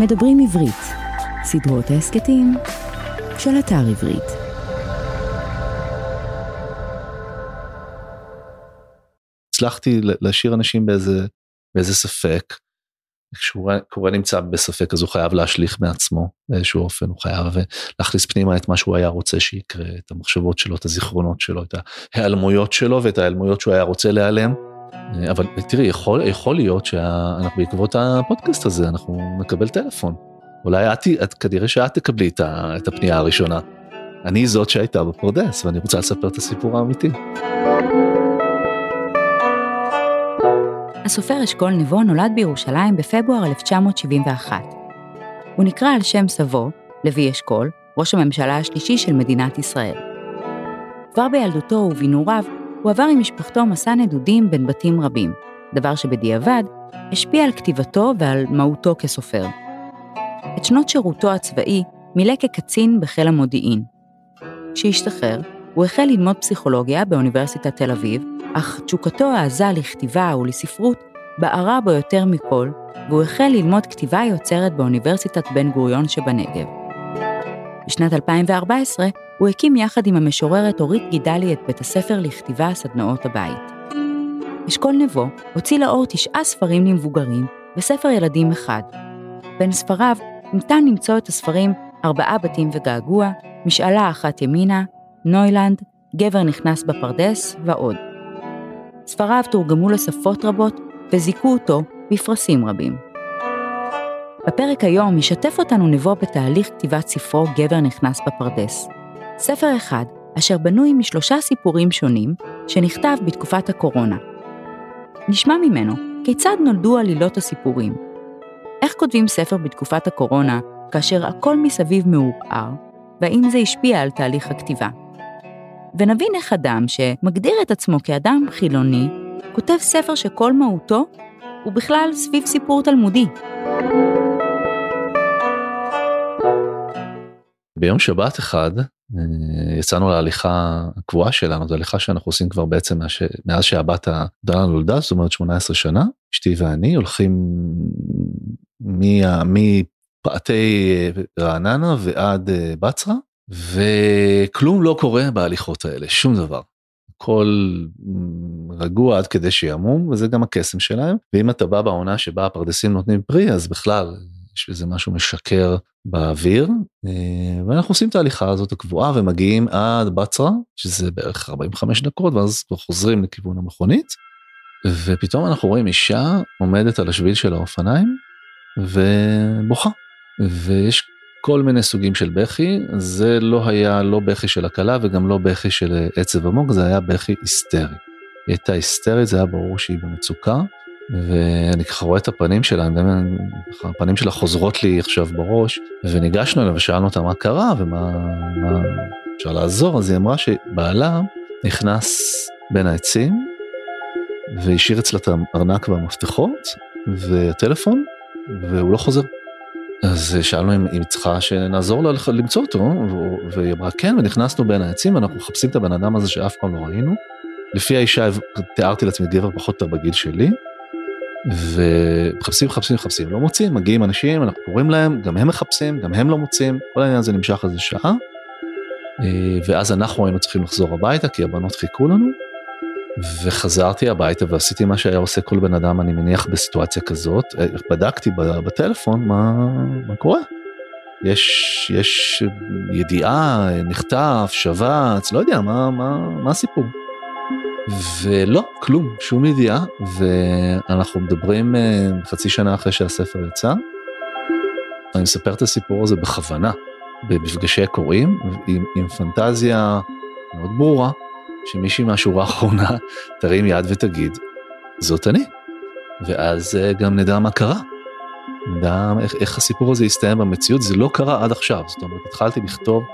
[0.00, 0.82] מדברים עברית,
[1.44, 2.54] סדרות ההסכתים
[3.38, 4.24] של אתר עברית.
[9.48, 11.26] הצלחתי להשאיר אנשים באיזה,
[11.74, 12.54] באיזה ספק.
[13.34, 17.46] כשהוא קורא נמצא בספק אז הוא חייב להשליך מעצמו באיזשהו אופן, הוא חייב
[17.98, 21.74] להכניס פנימה את מה שהוא היה רוצה שיקרה, את המחשבות שלו, את הזיכרונות שלו, את
[22.14, 24.69] ההיעלמויות שלו ואת ההיעלמויות שהוא היה רוצה להיעלם.
[25.30, 30.14] אבל תראי, יכול, יכול להיות שאנחנו בעקבות הפודקאסט הזה אנחנו נקבל טלפון.
[30.64, 33.58] אולי את, את כנראה שאת תקבלי את, ה, את הפנייה הראשונה.
[34.24, 37.10] אני זאת שהייתה בפרדס ואני רוצה לספר את הסיפור האמיתי.
[41.04, 44.62] הסופר אשכול נבו נולד בירושלים בפברואר 1971.
[45.56, 46.70] הוא נקרא על שם סבו,
[47.04, 49.94] לוי אשכול, ראש הממשלה השלישי של מדינת ישראל.
[51.14, 52.44] כבר בילדותו ובנעוריו
[52.82, 55.32] הוא עבר עם משפחתו מסע נדודים בין בתים רבים,
[55.74, 56.62] דבר שבדיעבד
[56.92, 59.46] השפיע על כתיבתו ועל מהותו כסופר.
[60.56, 61.82] את שנות שירותו הצבאי
[62.16, 63.82] מילא כקצין בחיל המודיעין.
[64.74, 65.40] כשהשתחרר,
[65.74, 71.04] הוא החל ללמוד פסיכולוגיה באוניברסיטת תל אביב, אך תשוקתו העזה לכתיבה ולספרות
[71.38, 72.70] בערה בו יותר מכל,
[73.08, 76.79] והוא החל ללמוד כתיבה יוצרת באוניברסיטת בן גוריון שבנגב.
[77.90, 83.72] בשנת 2014 הוא הקים יחד עם המשוררת אורית גידלי את בית הספר לכתיבה סדנאות הבית.
[84.68, 88.82] אשכול נבו הוציא לאור תשעה ספרים למבוגרים וספר ילדים אחד.
[89.58, 90.16] בין ספריו
[90.52, 91.72] ניתן למצוא את הספרים
[92.04, 93.30] ארבעה בתים וגעגוע,
[93.66, 94.84] משאלה אחת ימינה,
[95.24, 95.82] נוילנד,
[96.16, 97.96] גבר נכנס בפרדס ועוד.
[99.06, 100.80] ספריו תורגמו לשפות רבות
[101.12, 103.09] וזיכו אותו בפרסים רבים.
[104.46, 108.88] בפרק היום ישתף אותנו נבו בתהליך כתיבת ספרו גבר נכנס בפרדס.
[109.38, 110.04] ספר אחד
[110.38, 112.34] אשר בנוי משלושה סיפורים שונים
[112.68, 114.16] שנכתב בתקופת הקורונה.
[115.28, 117.94] נשמע ממנו כיצד נולדו עלילות הסיפורים.
[118.82, 120.60] איך כותבים ספר בתקופת הקורונה
[120.92, 122.70] כאשר הכל מסביב מעורער,
[123.20, 124.88] והאם זה השפיע על תהליך הכתיבה.
[125.98, 129.08] ונבין איך אדם שמגדיר את עצמו כאדם חילוני,
[129.52, 131.06] כותב ספר שכל מהותו
[131.64, 133.26] הוא בכלל סביב סיפור תלמודי.
[137.80, 138.84] ביום שבת אחד אה,
[139.78, 142.98] יצאנו להליכה הקבועה שלנו, זו הליכה שאנחנו עושים כבר בעצם
[143.46, 146.04] מאז שהבת הגדולה נולדה, זאת אומרת 18 שנה,
[146.34, 147.54] אשתי ואני הולכים
[149.44, 150.94] מפאתי
[151.40, 153.14] רעננה ועד אה, בצרה,
[153.48, 156.60] וכלום לא קורה בהליכות האלה, שום דבר.
[157.16, 157.76] הכל
[158.78, 163.22] רגוע עד כדי שיעמום, וזה גם הקסם שלהם, ואם אתה בא בעונה שבה הפרדסים נותנים
[163.22, 164.16] פרי, אז בכלל
[164.56, 166.68] יש איזה משהו משקר באוויר,
[167.06, 172.62] אה, ואנחנו עושים את ההליכה הזאת הקבועה ומגיעים עד בצרה, שזה בערך 45 דקות, ואז
[172.62, 174.06] כבר חוזרים לכיוון המכונית,
[174.86, 178.16] ופתאום אנחנו רואים אישה עומדת על השביל של האופניים
[178.78, 179.90] ובוכה,
[180.48, 181.02] ויש
[181.40, 185.70] כל מיני סוגים של בכי, זה לא היה לא בכי של הקלה וגם לא בכי
[185.70, 187.96] של עצב עמוק, זה היה בכי היסטרי.
[188.46, 190.56] היא הייתה היסטרית, זה היה ברור שהיא במצוקה.
[191.10, 192.88] ואני ככה רואה את הפנים שלה,
[193.84, 198.10] הפנים שלה חוזרות לי עכשיו בראש, וניגשנו אליה ושאלנו אותה מה קרה ומה
[198.56, 198.82] מה
[199.36, 201.20] אפשר לעזור, אז היא אמרה שבעלה
[201.64, 202.36] נכנס
[202.70, 203.46] בין העצים
[204.56, 206.68] והשאיר אצלה את הארנק והמפתחות
[207.06, 208.04] והטלפון,
[208.60, 209.20] והוא לא חוזר.
[210.02, 212.92] אז שאלנו אם היא צריכה שנעזור לה למצוא אותו,
[213.50, 216.80] והיא אמרה כן, ונכנסנו בין העצים, ואנחנו מחפשים את הבן אדם הזה שאף פעם לא
[216.80, 217.14] ראינו.
[217.74, 218.28] לפי האישה
[218.76, 220.50] תיארתי לעצמי גבר פחות או יותר בגיל שלי,
[221.46, 226.30] ומחפשים מחפשים מחפשים לא מוצאים מגיעים אנשים אנחנו קוראים להם גם הם מחפשים גם הם
[226.30, 228.14] לא מוצאים כל העניין הזה נמשך איזה שעה.
[229.22, 232.26] אה, ואז אנחנו היינו צריכים לחזור הביתה כי הבנות חיכו לנו.
[233.44, 238.30] וחזרתי הביתה ועשיתי מה שהיה עושה כל בן אדם אני מניח בסיטואציה כזאת אה, בדקתי
[238.36, 239.52] בטלפון מה,
[240.06, 240.40] מה קורה.
[241.22, 242.42] יש יש
[242.92, 246.84] ידיעה נחטף שבץ לא יודע מה מה מה הסיפור.
[248.22, 249.84] ולא, כלום, שום ידיעה,
[250.18, 253.72] ואנחנו מדברים אה, חצי שנה אחרי שהספר יצא.
[255.14, 256.72] אני מספר את הסיפור הזה בכוונה,
[257.28, 260.00] במפגשי קוראים, עם, עם פנטזיה
[260.54, 261.10] מאוד ברורה,
[261.66, 262.88] שמישהי מהשורה האחרונה
[263.40, 264.38] תרים יד ותגיד,
[264.98, 265.44] זאת אני.
[266.26, 267.80] ואז אה, גם נדע מה קרה.
[268.76, 272.60] נדע איך, איך הסיפור הזה יסתיים במציאות, זה לא קרה עד עכשיו, זאת אומרת, התחלתי
[272.60, 273.04] לכתוב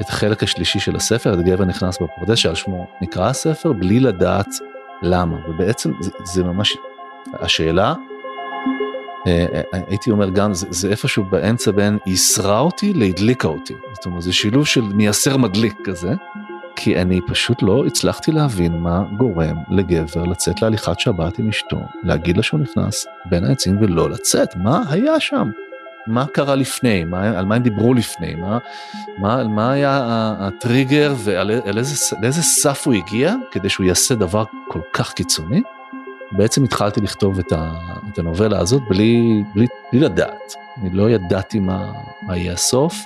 [0.00, 4.48] את החלק השלישי של הספר, את גבר נכנס בפרדס, שעל שמו נקרא הספר, בלי לדעת
[5.02, 5.36] למה.
[5.48, 6.76] ובעצם זה, זה ממש,
[7.40, 7.94] השאלה,
[9.26, 13.74] אה, אה, הייתי אומר גם, זה, זה איפשהו באמצע בין ייסרה אותי להדליקה אותי.
[13.94, 16.14] זאת אומרת, זה שילוב של מייסר מדליק כזה,
[16.76, 22.36] כי אני פשוט לא הצלחתי להבין מה גורם לגבר לצאת להליכת שבת עם אשתו, להגיד
[22.36, 25.50] לה שהוא נכנס בין העצים ולא לצאת, מה היה שם?
[26.06, 28.58] מה קרה לפני, מה, על מה הם דיברו לפני, מה,
[29.18, 30.00] מה, מה היה
[30.38, 35.62] הטריגר ועל איזה, לאיזה סף הוא הגיע כדי שהוא יעשה דבר כל כך קיצוני.
[36.32, 37.72] בעצם התחלתי לכתוב את, ה,
[38.12, 41.92] את הנובלה הזאת בלי, בלי, בלי לדעת, אני לא ידעתי מה,
[42.22, 43.04] מה יהיה הסוף.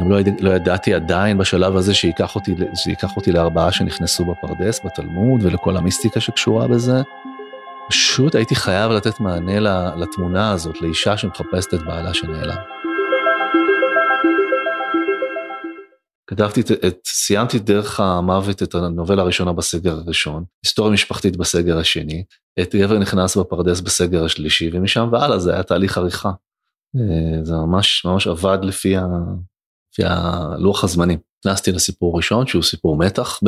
[0.00, 5.44] גם לא, לא ידעתי עדיין בשלב הזה שייקח אותי, שייקח אותי לארבעה שנכנסו בפרדס, בתלמוד
[5.44, 7.02] ולכל המיסטיקה שקשורה בזה.
[7.88, 9.60] פשוט הייתי חייב לתת מענה
[9.96, 12.56] לתמונה הזאת, לאישה שמחפשת את בעלה שנעלם.
[16.26, 22.24] כתבתי את, סיימתי דרך המוות את הנובלה הראשונה בסגר הראשון, היסטוריה משפחתית בסגר השני,
[22.60, 26.30] את גבר נכנס בפרדס בסגר השלישי, ומשם והלאה זה היה תהליך עריכה.
[26.96, 29.06] אה, זה ממש ממש עבד לפי, ה,
[29.92, 31.18] לפי הלוח הזמנים.
[31.46, 33.40] נכנסתי לסיפור ראשון שהוא סיפור מתח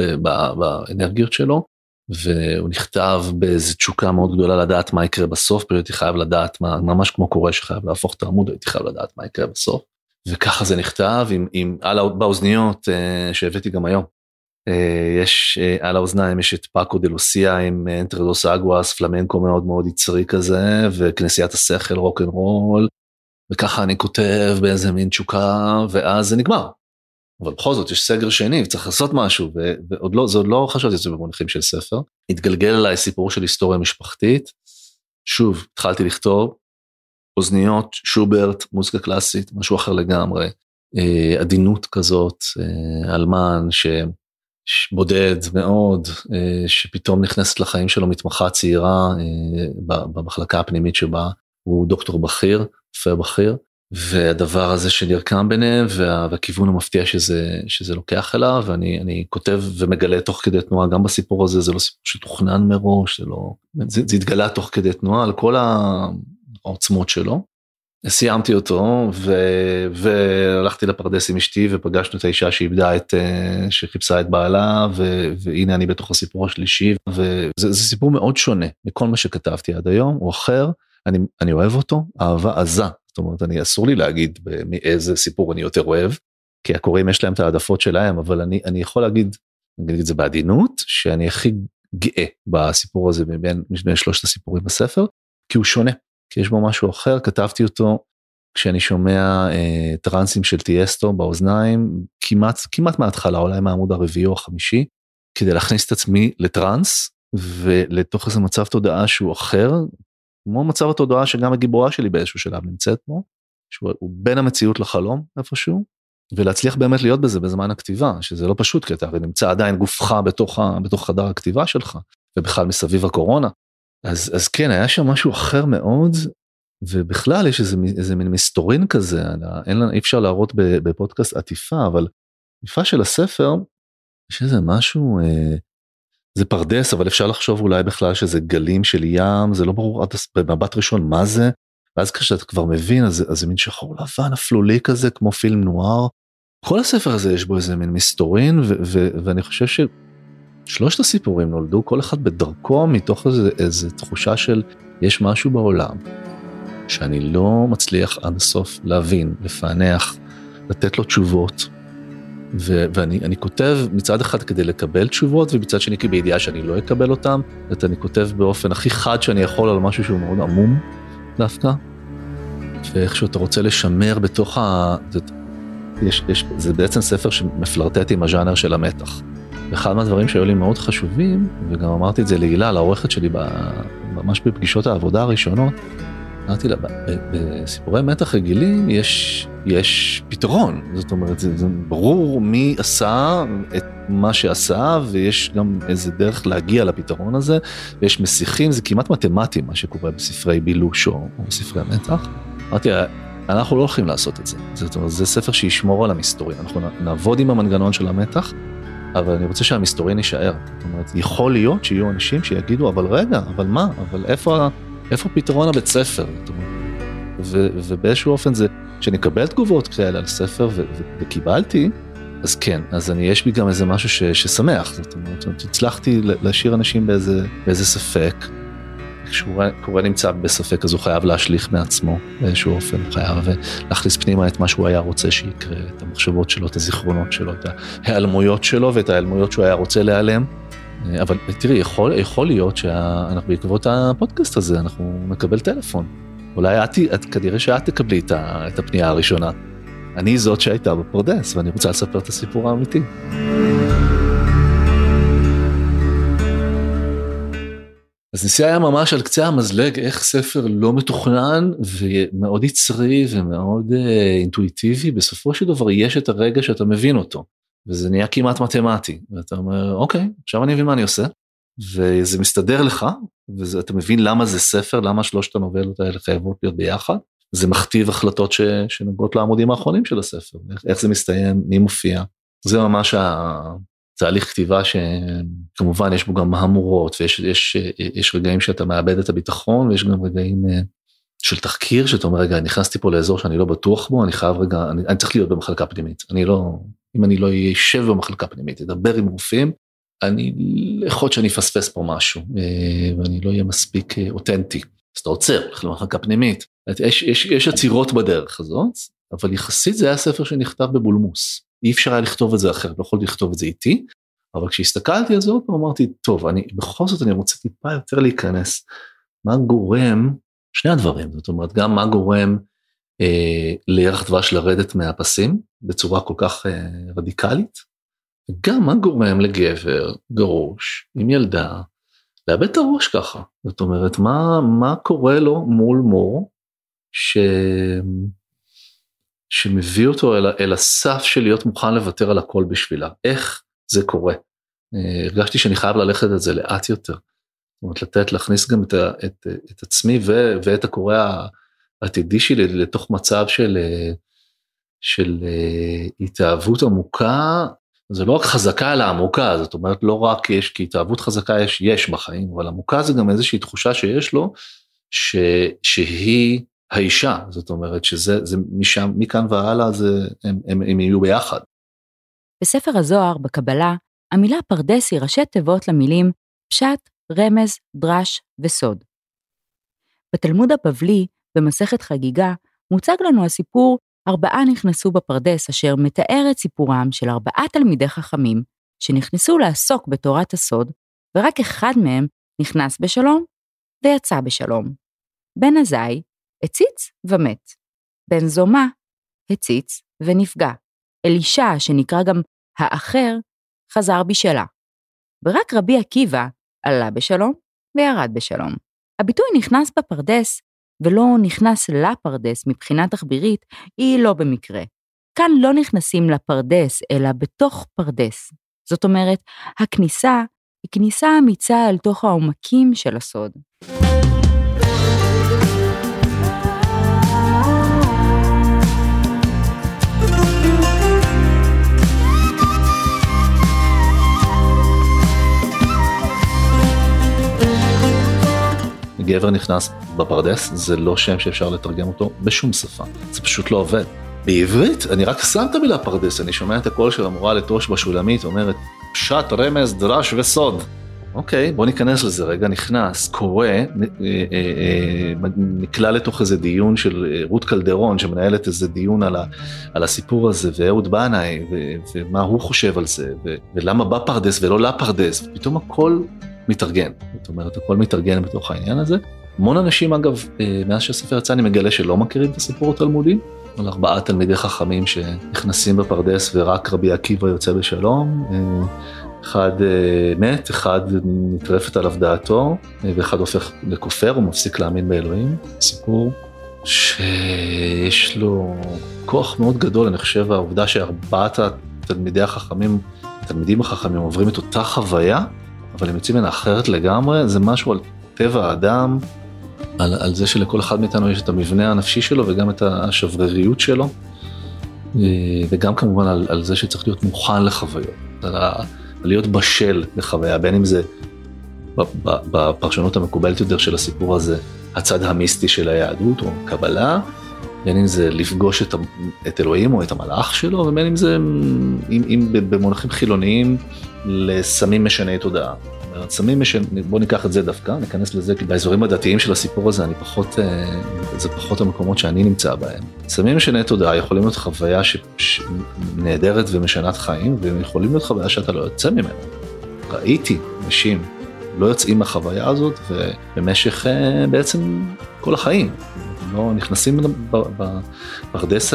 [0.59, 1.65] באנרגיות שלו,
[2.09, 6.81] והוא נכתב באיזו תשוקה מאוד גדולה לדעת מה יקרה בסוף, פשוט הייתי חייב לדעת מה,
[6.81, 9.83] ממש כמו קורא שחייב להפוך את העמוד, הייתי חייב לדעת מה יקרה בסוף.
[10.29, 14.05] וככה זה נכתב עם, עם על באוזניות uh, שהבאתי גם היום.
[14.71, 14.73] Uh,
[15.23, 19.67] יש uh, על האוזניים יש את פאקו דה לוסיה עם Entre dos aguas פלמנקו מאוד
[19.67, 22.89] מאוד יצרי כזה וכנסיית השכל רוק אנד רול
[23.53, 26.69] וככה אני כותב באיזה מין תשוקה ואז זה נגמר.
[27.43, 29.53] אבל בכל זאת יש סגר שני וצריך לעשות משהו
[29.91, 32.01] ועוד לא זה עוד לא חשבתי את זה במונחים של ספר.
[32.31, 34.51] התגלגל אליי סיפור של היסטוריה משפחתית.
[35.29, 36.55] שוב התחלתי לכתוב
[37.37, 40.49] אוזניות שוברט מוזיקה קלאסית משהו אחר לגמרי.
[40.97, 43.69] אה, עדינות כזאת אה, אלמן
[44.67, 49.09] שבודד מאוד אה, שפתאום נכנסת לחיים שלו מתמחה צעירה
[49.87, 51.29] במחלקה הפנימית שבה
[51.63, 53.57] הוא דוקטור בכיר רופא בכיר
[53.93, 60.21] והדבר הזה שנרקם ביניהם וה, והכיוון המפתיע שזה, שזה לוקח אליו ואני אני כותב ומגלה
[60.21, 63.55] תוך כדי תנועה גם בסיפור הזה זה לא סיפור שתוכנן מראש זה לא
[63.89, 65.57] זה, זה התגלה תוך כדי תנועה על כל
[66.65, 67.45] העוצמות שלו.
[68.09, 69.35] סיימתי אותו ו,
[69.93, 75.75] והלכתי לפרדס עם אשתי ופגשנו את האישה שאיבדה את אה, שחיפשה את בעלה ו, והנה
[75.75, 80.71] אני בתוך הסיפור השלישי וזה סיפור מאוד שונה מכל מה שכתבתי עד היום הוא אחר
[81.07, 82.85] אני, אני אוהב אותו אהבה עזה
[83.17, 86.13] זאת אומרת, אני אסור לי להגיד מאיזה סיפור אני יותר אוהב,
[86.67, 89.37] כי הקוראים יש להם את העדפות שלהם, אבל אני, אני יכול להגיד,
[89.79, 91.53] אני אגיד את זה בעדינות, שאני הכי
[91.95, 95.07] גאה בסיפור הזה מבין, מבין שלושת הסיפורים בספר,
[95.53, 95.91] כי הוא שונה,
[96.33, 97.99] כי יש בו משהו אחר, כתבתי אותו
[98.57, 104.85] כשאני שומע אה, טרנסים של טיאסטו באוזניים, כמעט, כמעט מההתחלה, אולי מהעמוד הרביעי או החמישי,
[105.39, 109.73] כדי להכניס את עצמי לטראנס, ולתוך איזה מצב תודעה שהוא אחר,
[110.47, 113.23] כמו מצב התודעה שגם הגיבורה שלי באיזשהו שלב נמצאת בו,
[113.75, 115.85] שהוא בין המציאות לחלום איפשהו,
[116.37, 120.59] ולהצליח באמת להיות בזה בזמן הכתיבה, שזה לא פשוט כי אתה נמצא עדיין גופך בתוך,
[120.59, 121.99] ה, בתוך חדר הכתיבה שלך,
[122.39, 123.49] ובכלל מסביב הקורונה.
[124.07, 126.13] אז, אז כן, היה שם משהו אחר מאוד,
[126.93, 129.23] ובכלל יש איזה, איזה מין מסתורין כזה,
[129.67, 132.09] אין, אי אפשר להראות בפודקאסט עטיפה, אבל
[132.63, 133.55] עטיפה של הספר,
[134.33, 135.57] יש איזה משהו אה,
[136.37, 140.09] זה פרדס אבל אפשר לחשוב אולי בכלל שזה גלים של ים זה לא ברור עד
[140.37, 141.51] במבט ראשון מה זה.
[141.97, 146.07] ואז כשאתה כבר מבין אז, אז זה מין שחור לבן אפלולי כזה כמו פילם נואר.
[146.65, 148.61] כל הספר הזה יש בו איזה מין מסתורין
[149.25, 149.87] ואני חושב
[150.67, 154.63] ששלושת הסיפורים נולדו כל אחד בדרכו מתוך איזה, איזה תחושה של
[155.03, 155.97] יש משהו בעולם
[156.89, 160.17] שאני לא מצליח עד הסוף להבין לפענח
[160.71, 161.69] לתת לו תשובות
[162.61, 167.11] ו- ואני כותב מצד אחד כדי לקבל תשובות ומצד שני כי בידיעה שאני לא אקבל
[167.11, 170.79] אותם, זאת אני כותב באופן הכי חד שאני יכול על משהו שהוא מאוד עמום
[171.39, 171.73] דווקא.
[172.93, 174.97] ואיכשהו אתה רוצה לשמר בתוך ה...
[175.11, 175.19] זה,
[176.03, 179.23] יש, יש, זה בעצם ספר שמפלרטט עם הז'אנר של המתח.
[179.71, 183.29] ואחד מהדברים שהיו לי מאוד חשובים, וגם אמרתי את זה להילה, לעורכת שלי,
[184.15, 185.73] ממש בפגישות העבודה הראשונות,
[186.47, 186.77] אמרתי לה,
[187.33, 193.45] בסיפורי מתח רגילים יש, יש פתרון, זאת אומרת, זה, זה ברור מי עשה
[193.77, 197.59] את מה שעשה, ויש גם איזה דרך להגיע לפתרון הזה,
[198.03, 202.29] ויש מסיחים, זה כמעט מתמטי מה שקורה בספרי בילוש או, או בספרי מתח.
[202.71, 203.05] אמרתי לה,
[203.49, 207.41] אנחנו לא הולכים לעשות את זה, זאת אומרת, זה ספר שישמור על המסתורין, אנחנו נעבוד
[207.41, 208.53] עם המנגנון של המתח,
[209.15, 210.53] אבל אני רוצה שהמסתורין יישאר.
[210.79, 214.69] זאת אומרת, יכול להיות שיהיו אנשים שיגידו, אבל רגע, אבל מה, אבל איפה...
[215.11, 216.27] איפה פתרון הבית ספר?
[217.41, 218.67] ו, ובאיזשהו אופן זה,
[219.01, 221.91] כשנקבל תגובות כאלה על ספר ו, ו, וקיבלתי,
[222.43, 226.75] אז כן, אז אני, יש בי גם איזה משהו ש, ששמח, זאת אומרת, הצלחתי להשאיר
[226.75, 228.35] אנשים באיזה, באיזה ספק.
[229.31, 233.49] כשהוא קורא נמצא בספק אז הוא חייב להשליך מעצמו באיזשהו אופן, הוא חייב
[233.89, 237.67] להכניס פנימה את מה שהוא היה רוצה שיקרה, את המחשבות שלו, את הזיכרונות שלו, את
[238.05, 240.45] ההיעלמויות שלו ואת ההיעלמויות שהוא היה רוצה להיעלם.
[241.23, 246.07] אבל תראי, יכול, יכול להיות שאנחנו בעקבות הפודקאסט הזה, אנחנו נקבל טלפון
[246.57, 249.51] אולי את, את כנראה שאת תקבלי את, ה, את הפנייה הראשונה.
[250.17, 253.01] אני זאת שהייתה בפרדס, ואני רוצה לספר את הסיפור האמיתי.
[258.35, 263.97] אז נסיעה היה ממש על קצה המזלג איך ספר לא מתוכנן ומאוד יצרי ומאוד uh,
[264.41, 267.45] אינטואיטיבי, בסופו של דבר יש את הרגע שאתה מבין אותו,
[267.89, 271.27] וזה נהיה כמעט מתמטי, ואתה אומר אוקיי, עכשיו אני מבין מה אני עושה,
[271.95, 273.07] וזה מסתדר לך,
[273.59, 277.17] ואתה מבין למה זה ספר, למה שלושת הנובלות האלה חייבות להיות ביחד,
[277.55, 282.23] זה מכתיב החלטות ש, שנוגעות לעמודים האחרונים של הספר, איך, איך זה מסתיים, מי מופיע,
[282.67, 289.19] זה ממש התהליך כתיבה שכמובן יש בו גם מהמורות ויש יש, יש רגעים שאתה מאבד
[289.19, 290.81] את הביטחון ויש גם רגעים אה,
[291.43, 294.91] של תחקיר שאתה אומר רגע נכנסתי פה לאזור שאני לא בטוח בו אני חייב רגע
[294.91, 296.23] אני, אני צריך להיות במחלקה פנימית.
[296.31, 296.79] אני לא
[297.17, 299.73] אם אני לא אשב במחלקה פנימית אדבר עם רופאים
[300.23, 300.55] אני
[301.07, 304.79] יכול להיות שאני אפספס פה משהו אה, ואני לא אהיה מספיק אה, אותנטי.
[305.17, 306.67] אז אתה עוצר הולך למחלקה פנימית.
[307.01, 308.93] יש, יש, יש עצירות בדרך הזאת
[309.33, 311.63] אבל יחסית זה היה ספר שנכתב בבולמוס.
[311.85, 314.07] אי אפשר היה לכתוב את זה אחרת, לא יכולתי לכתוב את זה איתי,
[314.55, 318.19] אבל כשהסתכלתי על זה עוד פעם אמרתי, טוב, אני בכל זאת אני רוצה טיפה יותר
[318.19, 318.85] להיכנס,
[319.45, 320.35] מה גורם,
[320.79, 322.59] שני הדברים, זאת אומרת, גם מה גורם
[323.21, 327.79] אה, לירח דבש לרדת מהפסים בצורה כל כך אה, רדיקלית,
[328.51, 331.81] וגם מה גורם לגבר גרוש עם ילדה
[332.49, 336.51] לאבד את הראש ככה, זאת אומרת, מה, מה קורה לו מול מור,
[337.13, 337.39] ש...
[339.49, 343.09] שמביא אותו אל, אל הסף של להיות מוכן לוותר על הכל בשבילה.
[343.25, 344.35] איך זה קורה?
[344.95, 347.15] אה, הרגשתי שאני חייב ללכת את זה לאט יותר.
[347.77, 351.47] זאת אומרת, לתת, להכניס גם את, את, את עצמי ו, ואת הקורא
[352.03, 353.79] העתידי שלי לתוך מצב של,
[355.01, 357.67] של אה, התאהבות עמוקה.
[358.13, 361.81] זה לא רק חזקה אלא עמוקה, זאת אומרת לא רק יש, כי התאהבות חזקה יש,
[361.81, 364.53] יש בחיים, אבל עמוקה זה גם איזושהי תחושה שיש לו,
[365.11, 365.37] ש,
[365.83, 371.61] שהיא האישה, זאת אומרת שזה, זה משם, מכאן והלאה זה, הם, הם, הם יהיו ביחד.
[372.63, 373.95] בספר הזוהר, בקבלה,
[374.33, 376.33] המילה פרדס היא ראשי תיבות למילים
[376.73, 379.05] פשט, רמז, דרש וסוד.
[380.35, 382.55] בתלמוד הבבלי, במסכת חגיגה,
[382.91, 388.63] מוצג לנו הסיפור ארבעה נכנסו בפרדס, אשר מתאר את סיפורם של ארבעה תלמידי חכמים,
[389.03, 390.93] שנכנסו לעסוק בתורת הסוד,
[391.37, 392.27] ורק אחד מהם
[392.61, 393.45] נכנס בשלום
[394.05, 394.95] ויצא בשלום.
[395.59, 396.23] בן עזאי,
[396.65, 397.71] הציץ ומת.
[398.31, 398.85] בן זומא
[399.53, 400.71] הציץ ונפגע.
[401.27, 402.37] אלישע, שנקרא גם
[402.79, 403.37] האחר,
[403.93, 404.65] חזר בשלה.
[405.45, 406.47] ורק רבי עקיבא
[406.87, 407.53] עלה בשלום
[407.97, 408.75] וירד בשלום.
[409.21, 410.61] הביטוי נכנס בפרדס
[411.03, 413.65] ולא נכנס לפרדס מבחינה תחבירית
[413.99, 414.83] היא לא במקרה.
[415.39, 418.53] כאן לא נכנסים לפרדס, אלא בתוך פרדס.
[418.89, 419.39] זאת אומרת,
[419.81, 420.45] הכניסה
[420.83, 423.53] היא כניסה אמיצה אל תוך העומקים של הסוד.
[439.27, 444.05] גבר נכנס בפרדס זה לא שם שאפשר לתרגם אותו בשום שפה, זה פשוט לא עובד.
[444.45, 448.45] בעברית אני רק שם את המילה פרדס, אני שומע את הקול של המורה לתושב"ע שולמית
[448.45, 448.77] אומרת
[449.13, 450.83] פשט, רמז, דרש וסוד.
[451.35, 453.85] אוקיי, בוא ניכנס לזה רגע, נכנס, קורא, אה, אה,
[454.53, 459.45] אה, נקלע לתוך איזה דיון של רות קלדרון שמנהלת איזה דיון על, ה,
[459.95, 461.63] על הסיפור הזה, ואהוד בנאי,
[462.15, 463.33] ומה הוא חושב על זה,
[463.75, 466.19] ולמה בפרדס ולא לפרדס, ופתאום הכל
[466.69, 467.11] מתארגן.
[467.41, 469.17] זאת אומרת, הכל מתארגן בתוך העניין הזה.
[469.59, 473.39] המון אנשים, אגב, אה, מאז שהספר יצא, אני מגלה שלא מכירים את הסיפור התלמודי,
[473.79, 478.47] על ארבעה תלמידי חכמים שנכנסים בפרדס ורק רבי עקיבא יוצא בשלום.
[478.53, 478.87] אה,
[479.43, 485.57] אחד אה, מת, אחד נטרפת עליו דעתו, ואחד הופך לכופר, הוא מפסיק להאמין באלוהים.
[485.81, 486.33] סיפור
[486.85, 488.75] שיש לו
[489.25, 495.45] כוח מאוד גדול, אני חושב, העובדה שארבעת התלמידי החכמים, התלמידים החכמים עוברים את אותה חוויה,
[495.99, 497.99] אבל הם יוצאים ממנה אחרת לגמרי, זה משהו על
[498.35, 499.19] טבע האדם,
[499.99, 504.09] על, על זה שלכל אחד מאיתנו יש את המבנה הנפשי שלו וגם את השבריריות שלו,
[505.17, 505.21] אה,
[505.69, 508.11] וגם כמובן על, על זה שצריך להיות מוכן לחוויות,
[508.43, 508.85] על, ה, על
[509.25, 511.03] להיות בשל לחוויה, בין אם זה
[512.25, 514.59] בפרשנות המקובלת יותר של הסיפור הזה,
[514.95, 517.21] הצד המיסטי של היהדות או קבלה,
[517.85, 518.95] בין אם זה לפגוש את,
[519.47, 521.37] את אלוהים או את המלאך שלו, ובין אם זה,
[522.11, 523.77] אם, אם במונחים חילוניים,
[524.25, 525.75] לסמים משני תודעה.
[526.29, 530.05] סמים משני, בוא ניקח את זה דווקא, ניכנס לזה, כי באזורים הדתיים של הסיפור הזה
[530.05, 531.01] אני פחות, אה,
[531.37, 533.03] זה פחות המקומות שאני נמצא בהם.
[533.29, 535.63] סמים משני תודעה יכולים להיות חוויה ש, ש,
[536.17, 539.29] נהדרת ומשנת חיים, והם יכולים להיות חוויה שאתה לא יוצא ממנה.
[540.11, 541.23] ראיתי נשים
[541.79, 544.07] לא יוצאים מהחוויה הזאת ובמשך
[544.51, 545.05] בעצם
[545.47, 545.91] כל החיים.
[546.55, 548.95] לא נכנסים בפרדס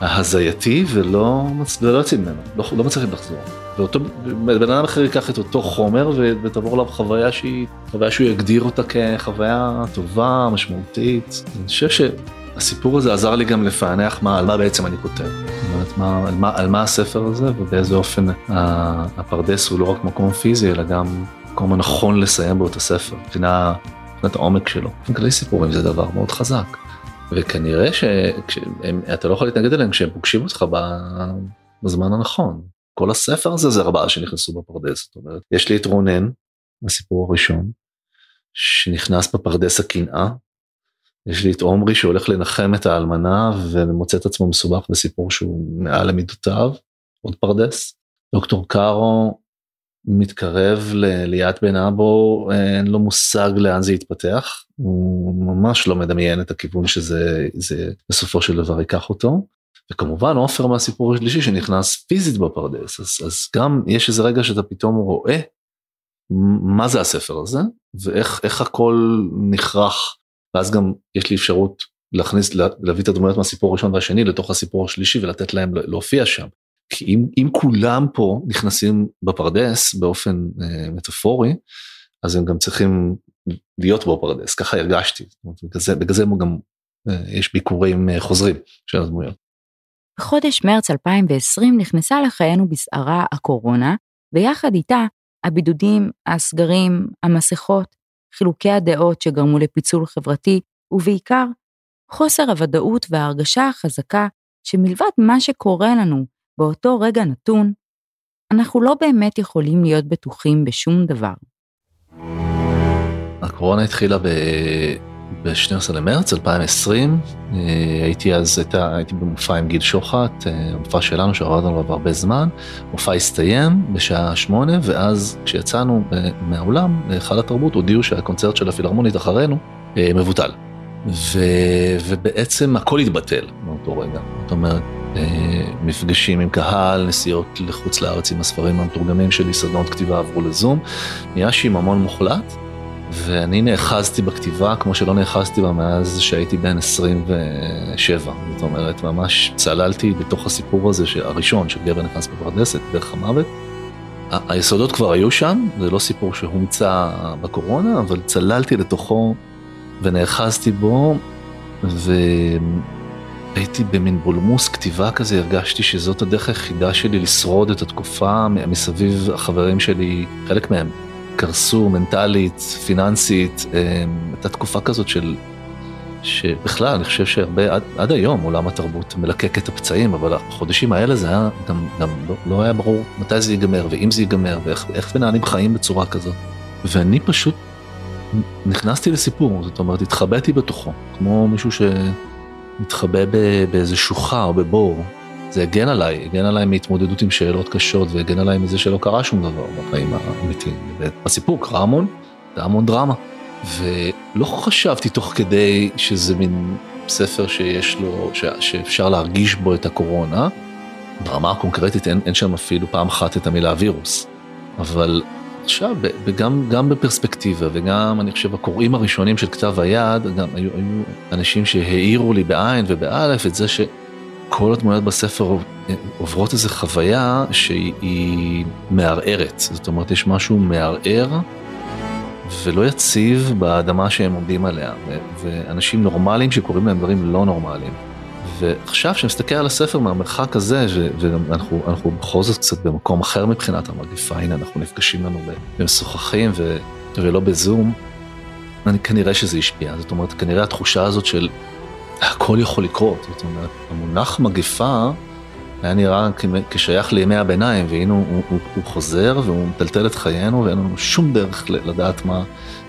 [0.00, 1.46] ההזייתי ולא,
[1.82, 3.38] ולא יוצאים ממנו, לא, לא מצליחים לחזור.
[3.78, 4.00] ואותו
[4.44, 6.10] בן אדם אחר ייקח את אותו חומר
[6.42, 11.44] ותעבור עליו חוויה שהיא, חוויה שהוא יגדיר אותה כחוויה טובה, משמעותית.
[11.58, 15.24] אני חושב שהסיפור הזה עזר לי גם לפענח מה, על מה בעצם אני כותב.
[15.24, 20.04] זאת אומרת, מה, על, מה, על מה הספר הזה ובאיזה אופן הפרדס הוא לא רק
[20.04, 23.16] מקום פיזי, אלא גם מקום הנכון לסיים בו את הספר,
[24.20, 24.90] מבחינת העומק שלו.
[25.16, 26.76] כללי סיפורים זה דבר מאוד חזק.
[27.32, 30.64] וכנראה שאתה לא יכול להתנגד אליהם כשהם פוגשים אותך
[31.82, 32.62] בזמן הנכון.
[32.94, 36.30] כל הספר הזה זה ארבעה שנכנסו בפרדס, זאת אומרת, יש לי את רונן,
[36.86, 37.70] הסיפור הראשון,
[38.54, 40.28] שנכנס בפרדס הקנאה,
[41.26, 46.08] יש לי את עומרי שהולך לנחם את האלמנה ומוצא את עצמו מסובך בסיפור שהוא מעל
[46.08, 46.72] למידותיו,
[47.20, 47.96] עוד פרדס.
[48.34, 49.39] דוקטור קארו
[50.04, 56.50] מתקרב לליאת בן אבו, אין לו מושג לאן זה יתפתח, הוא ממש לא מדמיין את
[56.50, 59.46] הכיוון שזה זה בסופו של דבר ייקח אותו.
[59.92, 64.96] וכמובן עופר מהסיפור השלישי שנכנס פיזית בפרדס, אז, אז גם יש איזה רגע שאתה פתאום
[64.96, 65.40] רואה
[66.62, 67.58] מה זה הספר הזה,
[68.04, 70.16] ואיך הכל נכרך,
[70.54, 75.24] ואז גם יש לי אפשרות להכניס, להביא את הדמויות מהסיפור הראשון והשני לתוך הסיפור השלישי
[75.24, 76.46] ולתת להם להופיע שם.
[76.90, 81.54] כי אם, אם כולם פה נכנסים בפרדס באופן אה, מטאפורי,
[82.22, 83.16] אז הם גם צריכים
[83.78, 85.24] להיות בפרדס, ככה הרגשתי.
[85.44, 86.58] בגלל זה, בגלל זה גם
[87.08, 88.56] אה, יש ביקורים אה, חוזרים
[88.86, 89.36] של הדמויות.
[90.20, 93.96] בחודש מרץ 2020 נכנסה לחיינו בסערה הקורונה,
[94.34, 95.06] ויחד איתה
[95.44, 97.96] הבידודים, הסגרים, המסכות,
[98.34, 100.60] חילוקי הדעות שגרמו לפיצול חברתי,
[100.92, 101.46] ובעיקר
[102.10, 104.28] חוסר הוודאות וההרגשה החזקה
[104.66, 106.26] שמלבד מה שקורה לנו
[106.60, 107.72] באותו רגע נתון,
[108.52, 111.32] אנחנו לא באמת יכולים להיות בטוחים בשום דבר.
[113.42, 117.20] הקורונה התחילה ב-12 למרץ 2020,
[117.52, 117.58] אה,
[118.04, 122.48] הייתי אז, הייתה, הייתי במופע עם גיל שוחט, אה, המופע שלנו שעבדנו עליו הרבה זמן,
[122.90, 129.56] מופע הסתיים בשעה שמונה, ואז כשיצאנו אה, מהאולם להיכל התרבות הודיעו שהקונצרט של הפילהרמונית אחרינו
[129.96, 130.50] מבוטל.
[131.06, 131.38] ו,
[132.06, 134.82] ובעצם הכל התבטל מאותו רגע, זאת אומרת,
[135.84, 140.78] מפגשים עם קהל, נסיעות לחוץ לארץ עם הספרים המתורגמים שלי, סדנות כתיבה עברו לזום,
[141.34, 142.52] נהיה שיממון מוחלט.
[143.12, 148.32] ואני נאחזתי בכתיבה כמו שלא נאחזתי בה מאז שהייתי בן 27.
[148.52, 153.46] זאת אומרת, ממש צללתי בתוך הסיפור הזה הראשון של גבר נכנס בפרדסת, דרך המוות.
[154.48, 159.34] היסודות כבר היו שם, זה לא סיפור שהומצא בקורונה, אבל צללתי לתוכו
[160.02, 161.16] ונאחזתי בו,
[163.54, 169.80] והייתי במין בולמוס כתיבה כזה, הרגשתי שזאת הדרך היחידה שלי לשרוד את התקופה מסביב החברים
[169.80, 170.90] שלי, חלק מהם
[171.36, 175.36] קרסו מנטלית, פיננסית, אמ, הייתה תקופה כזאת של,
[176.22, 181.16] שבכלל אני חושב שהרבה, עד, עד היום עולם התרבות מלקק את הפצעים, אבל החודשים האלה
[181.16, 185.16] זה היה גם, גם לא, לא היה ברור מתי זה ייגמר ואם זה ייגמר ואיך
[185.16, 186.34] מנהלים חיים בצורה כזאת.
[186.84, 187.54] ואני פשוט
[188.66, 191.70] נכנסתי לסיפור, זאת אומרת התחבאתי בתוכו, כמו מישהו
[192.80, 193.24] שמתחבא
[193.70, 195.04] באיזה שוחה בבור.
[195.50, 199.42] זה הגן עליי, הגן עליי מהתמודדות עם שאלות קשות והגן עליי מזה שלא קרה שום
[199.42, 200.76] דבר בחיים האמיתיים.
[201.24, 202.06] בסיפור קרה המון,
[202.56, 203.14] זה המון דרמה.
[203.78, 206.76] ולא חשבתי תוך כדי שזה מין
[207.08, 210.48] ספר שיש לו, ש, שאפשר להרגיש בו את הקורונה.
[211.24, 214.26] ברמה הקונקרטית אין, אין שם אפילו פעם אחת את המילה וירוס.
[214.78, 215.22] אבל
[215.64, 221.02] עכשיו, וגם גם בפרספקטיבה, וגם אני חושב הקוראים הראשונים של כתב היד, גם היו, היו
[221.32, 223.80] אנשים שהעירו לי בעין ובאלף את זה ש...
[224.50, 225.56] כל הדמויות בספר
[226.18, 231.28] עוברות איזו חוויה שהיא מערערת, זאת אומרת יש משהו מערער
[232.64, 234.92] ולא יציב באדמה שהם עומדים עליה,
[235.42, 238.09] ואנשים נורמליים שקוראים להם דברים לא נורמליים.
[238.58, 240.86] ועכשיו כשאני מסתכל על הספר מהמרחק הזה,
[241.18, 245.40] ואנחנו בכל זאת קצת במקום אחר מבחינת המגפה, הנה אנחנו נפגשים לנו
[245.78, 246.52] ומשוחחים
[247.16, 247.92] ולא בזום,
[248.86, 251.48] אני כנראה שזה השפיע, זאת אומרת כנראה התחושה הזאת של
[252.20, 255.10] הכל יכול לקרות, זאת אומרת, המונח מגפה
[255.82, 256.30] היה נראה
[256.70, 261.32] כשייך לימי הביניים, והנה הוא, הוא, הוא חוזר והוא מטלטל את חיינו ואין לנו שום
[261.32, 262.42] דרך לדעת מה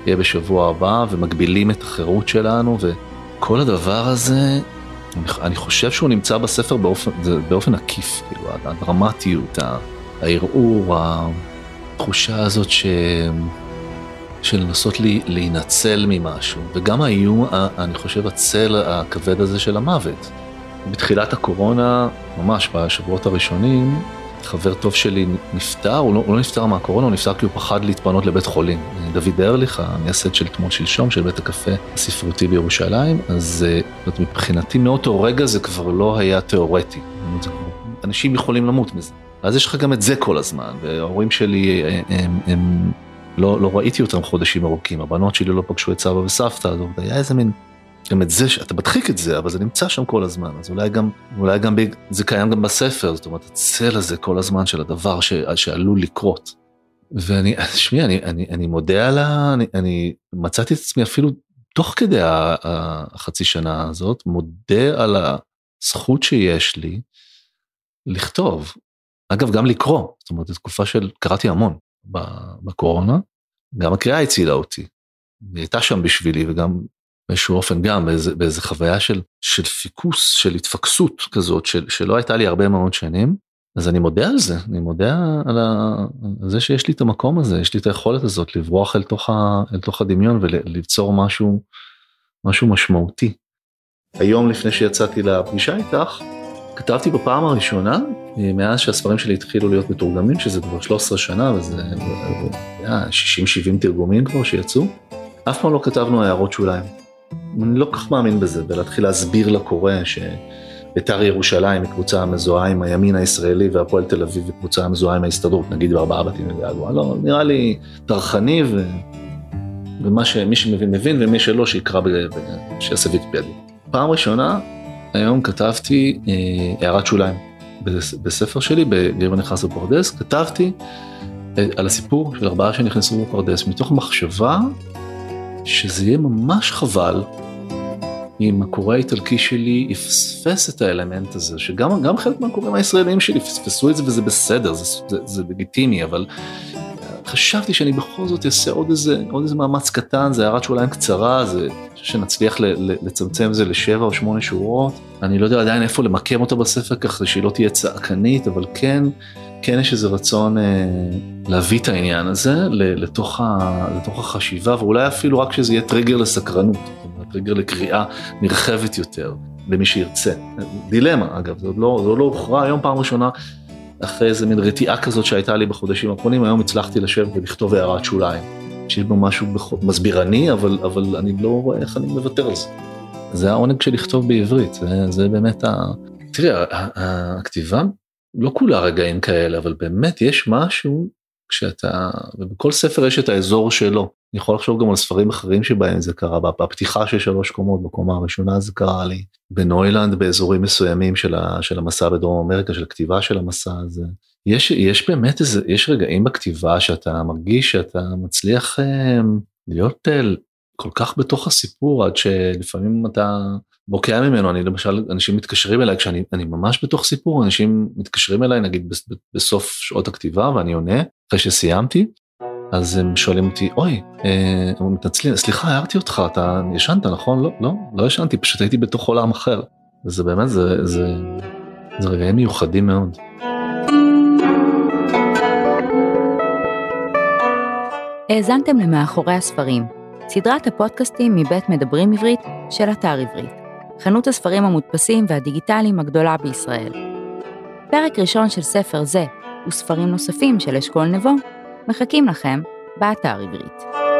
[0.05, 4.59] יהיה בשבוע הבא, ומגבילים את החירות שלנו, וכל הדבר הזה,
[5.41, 7.11] אני חושב שהוא נמצא בספר באופן,
[7.49, 9.59] באופן עקיף, כאילו, הדרמטיות,
[10.21, 12.85] הערעור, התחושה הזאת ש...
[14.41, 17.47] של לנסות לי, להינצל ממשהו, וגם האיום,
[17.77, 20.31] אני חושב, הצל הכבד הזה של המוות.
[20.91, 24.01] בתחילת הקורונה, ממש בשבועות הראשונים,
[24.45, 27.85] חבר טוב שלי נפטר, הוא לא, הוא לא נפטר מהקורונה, הוא נפטר כי הוא פחד
[27.85, 28.79] להתפנות לבית חולים.
[29.13, 33.65] דוד ארליך, המייסד של תמול שלשום, של בית הקפה הספרותי בירושלים, אז
[34.05, 36.99] זאת מבחינתי מאותו רגע זה כבר לא היה תיאורטי.
[38.03, 39.11] אנשים יכולים למות מזה.
[39.43, 42.91] אז יש לך גם את זה כל הזמן, וההורים שלי, הם, הם, הם
[43.37, 47.17] לא, לא ראיתי אותם חודשים ארוכים, הבנות שלי לא פגשו את סבא וסבתא, אז היה
[47.17, 47.51] איזה מין,
[48.11, 50.89] גם את זה, אתה מדחיק את זה, אבל זה נמצא שם כל הזמן, אז אולי
[50.89, 51.75] גם, אולי גם,
[52.09, 56.55] זה קיים גם בספר, זאת אומרת, הצל הזה כל הזמן של הדבר ש, שעלול לקרות.
[57.11, 59.53] ואני, שמי, אני, אני, אני מודה על ה...
[59.53, 61.29] אני, אני מצאתי את עצמי אפילו
[61.75, 67.01] תוך כדי החצי שנה הזאת, מודה על הזכות שיש לי
[68.05, 68.73] לכתוב.
[69.29, 71.77] אגב, גם לקרוא, זאת אומרת, זו תקופה של, קראתי המון
[72.63, 73.17] בקורונה,
[73.77, 74.81] גם הקריאה הצילה אותי.
[74.81, 76.81] היא הייתה שם בשבילי וגם
[77.31, 82.37] באיזשהו אופן גם באיזה, באיזה חוויה של, של פיקוס, של התפקסות כזאת, של, שלא הייתה
[82.37, 83.35] לי הרבה מאוד שנים.
[83.75, 85.95] אז אני מודה על זה, אני מודה על, ה,
[86.43, 89.29] על זה שיש לי את המקום הזה, יש לי את היכולת הזאת לברוח אל תוך,
[89.29, 91.61] ה, אל תוך הדמיון וליצור משהו,
[92.45, 93.33] משהו משמעותי.
[94.13, 96.21] היום לפני שיצאתי לפגישה איתך,
[96.75, 97.99] כתבתי בפעם הראשונה,
[98.37, 101.81] אה, מאז שהספרים שלי התחילו להיות מתורגמים, שזה כבר 13 שנה, וזה
[102.79, 104.87] היה 60-70 תרגומים כבר שיצאו,
[105.49, 107.00] אף פעם לא כתבנו הערות שוליים.
[107.61, 112.81] אני לא כל כך מאמין בזה, ולהתחיל להסביר לקורא שבית"ר ירושלים היא קבוצה המזוהה עם
[112.81, 116.91] הימין הישראלי, והפועל תל אביב היא קבוצה המזוהה עם ההסתדרות, נגיד בארבעה בתים לגעגוע.
[116.91, 118.83] לא, נראה לי טרחני, ו...
[120.03, 122.01] ומה שמי שמבין מבין, ומי שלא שיקרא,
[122.79, 123.55] שיעשה ויקיפדיה.
[123.91, 124.59] פעם ראשונה
[125.13, 127.35] היום כתבתי אה, הערת שוליים
[128.23, 130.71] בספר שלי, בגבר נכנס בפרדס, כתבתי
[131.57, 134.59] אה, על הסיפור של ארבעה שנכנסו בפרדס, מתוך מחשבה
[135.65, 137.23] שזה יהיה ממש חבל
[138.41, 143.95] אם הקורא האיטלקי שלי יפספס את האלמנט הזה, שגם חלק מהקוראים הישראלים שלי פספסו את
[143.95, 146.25] זה וזה בסדר, זה, זה, זה לגיטימי, אבל
[147.25, 148.87] חשבתי שאני בכל זאת אעשה עוד
[149.31, 154.05] עוד איזה מאמץ קטן, זה הערת שוליים קצרה, זה שנצליח ל, ל, לצמצם זה לשבע
[154.05, 154.93] או שמונה שורות.
[155.23, 159.03] אני לא יודע עדיין איפה למקם אותה בספר ככה שהיא לא תהיה צעקנית, אבל כן,
[159.61, 160.63] כן יש איזה רצון אה,
[161.47, 166.75] להביא את העניין הזה לתוך, ה, לתוך החשיבה, ואולי אפילו רק שזה יהיה טריגר לסקרנות,
[166.75, 168.05] זאת אומרת, טריגר לקריאה
[168.41, 169.33] נרחבת יותר
[169.69, 170.33] למי שירצה.
[170.89, 173.29] דילמה אגב, זה עוד לא, לא הוכרע, היום פעם ראשונה
[174.03, 178.43] אחרי איזה מין רתיעה כזאת שהייתה לי בחודשים האחרונים, היום הצלחתי לשבת ולכתוב הערת שוליים.
[178.87, 179.47] שיש בו משהו
[179.81, 182.67] מסבירני, אבל, אבל אני לא רואה איך אני מוותר על זה.
[183.33, 185.75] זה העונג של לכתוב בעברית, זה, זה באמת ה...
[186.33, 186.49] תראי,
[186.95, 187.83] הכתיבה,
[188.35, 191.09] לא כולה רגעים כאלה, אבל באמת יש משהו
[191.49, 194.01] כשאתה, ובכל ספר יש את האזור שלו.
[194.33, 198.15] אני יכול לחשוב גם על ספרים אחרים שבהם זה קרה, בפתיחה של שלוש קומות, בקומה
[198.15, 203.21] הראשונה זה קרה לי, בנוילנד באזורים מסוימים של, ה, של המסע בדרום אמריקה, של הכתיבה
[203.21, 204.05] של המסע הזה.
[204.45, 209.21] יש, יש באמת איזה, יש רגעים בכתיבה שאתה מרגיש שאתה מצליח אה,
[209.67, 210.21] להיות אה,
[210.75, 213.39] כל כך בתוך הסיפור עד שלפעמים אתה
[213.87, 218.93] בוקע ממנו, אני למשל, אנשים מתקשרים אליי כשאני ממש בתוך סיפור, אנשים מתקשרים אליי נגיד
[219.33, 222.07] בסוף שעות הכתיבה ואני עונה אחרי שסיימתי,
[222.71, 227.43] אז הם שואלים אותי, אוי, אה, הם מתנצלים, סליחה, הערתי אותך, אתה ישנת, נכון?
[227.43, 229.61] לא, לא, לא ישנתי, פשוט הייתי בתוך עולם אחר.
[230.05, 231.15] וזה באמת, זה, זה,
[231.99, 233.17] זה רגעים מיוחדים מאוד.
[238.29, 239.83] האזנתם למאחורי הספרים,
[240.27, 242.39] סדרת הפודקאסטים מבית מדברים עברית
[242.69, 243.60] של אתר עברית,
[244.03, 246.93] חנות הספרים המודפסים והדיגיטליים הגדולה בישראל.
[247.91, 249.25] פרק ראשון של ספר זה
[249.67, 251.31] וספרים נוספים של אשכול נבו
[251.87, 252.61] מחכים לכם
[252.97, 254.10] באתר עברית.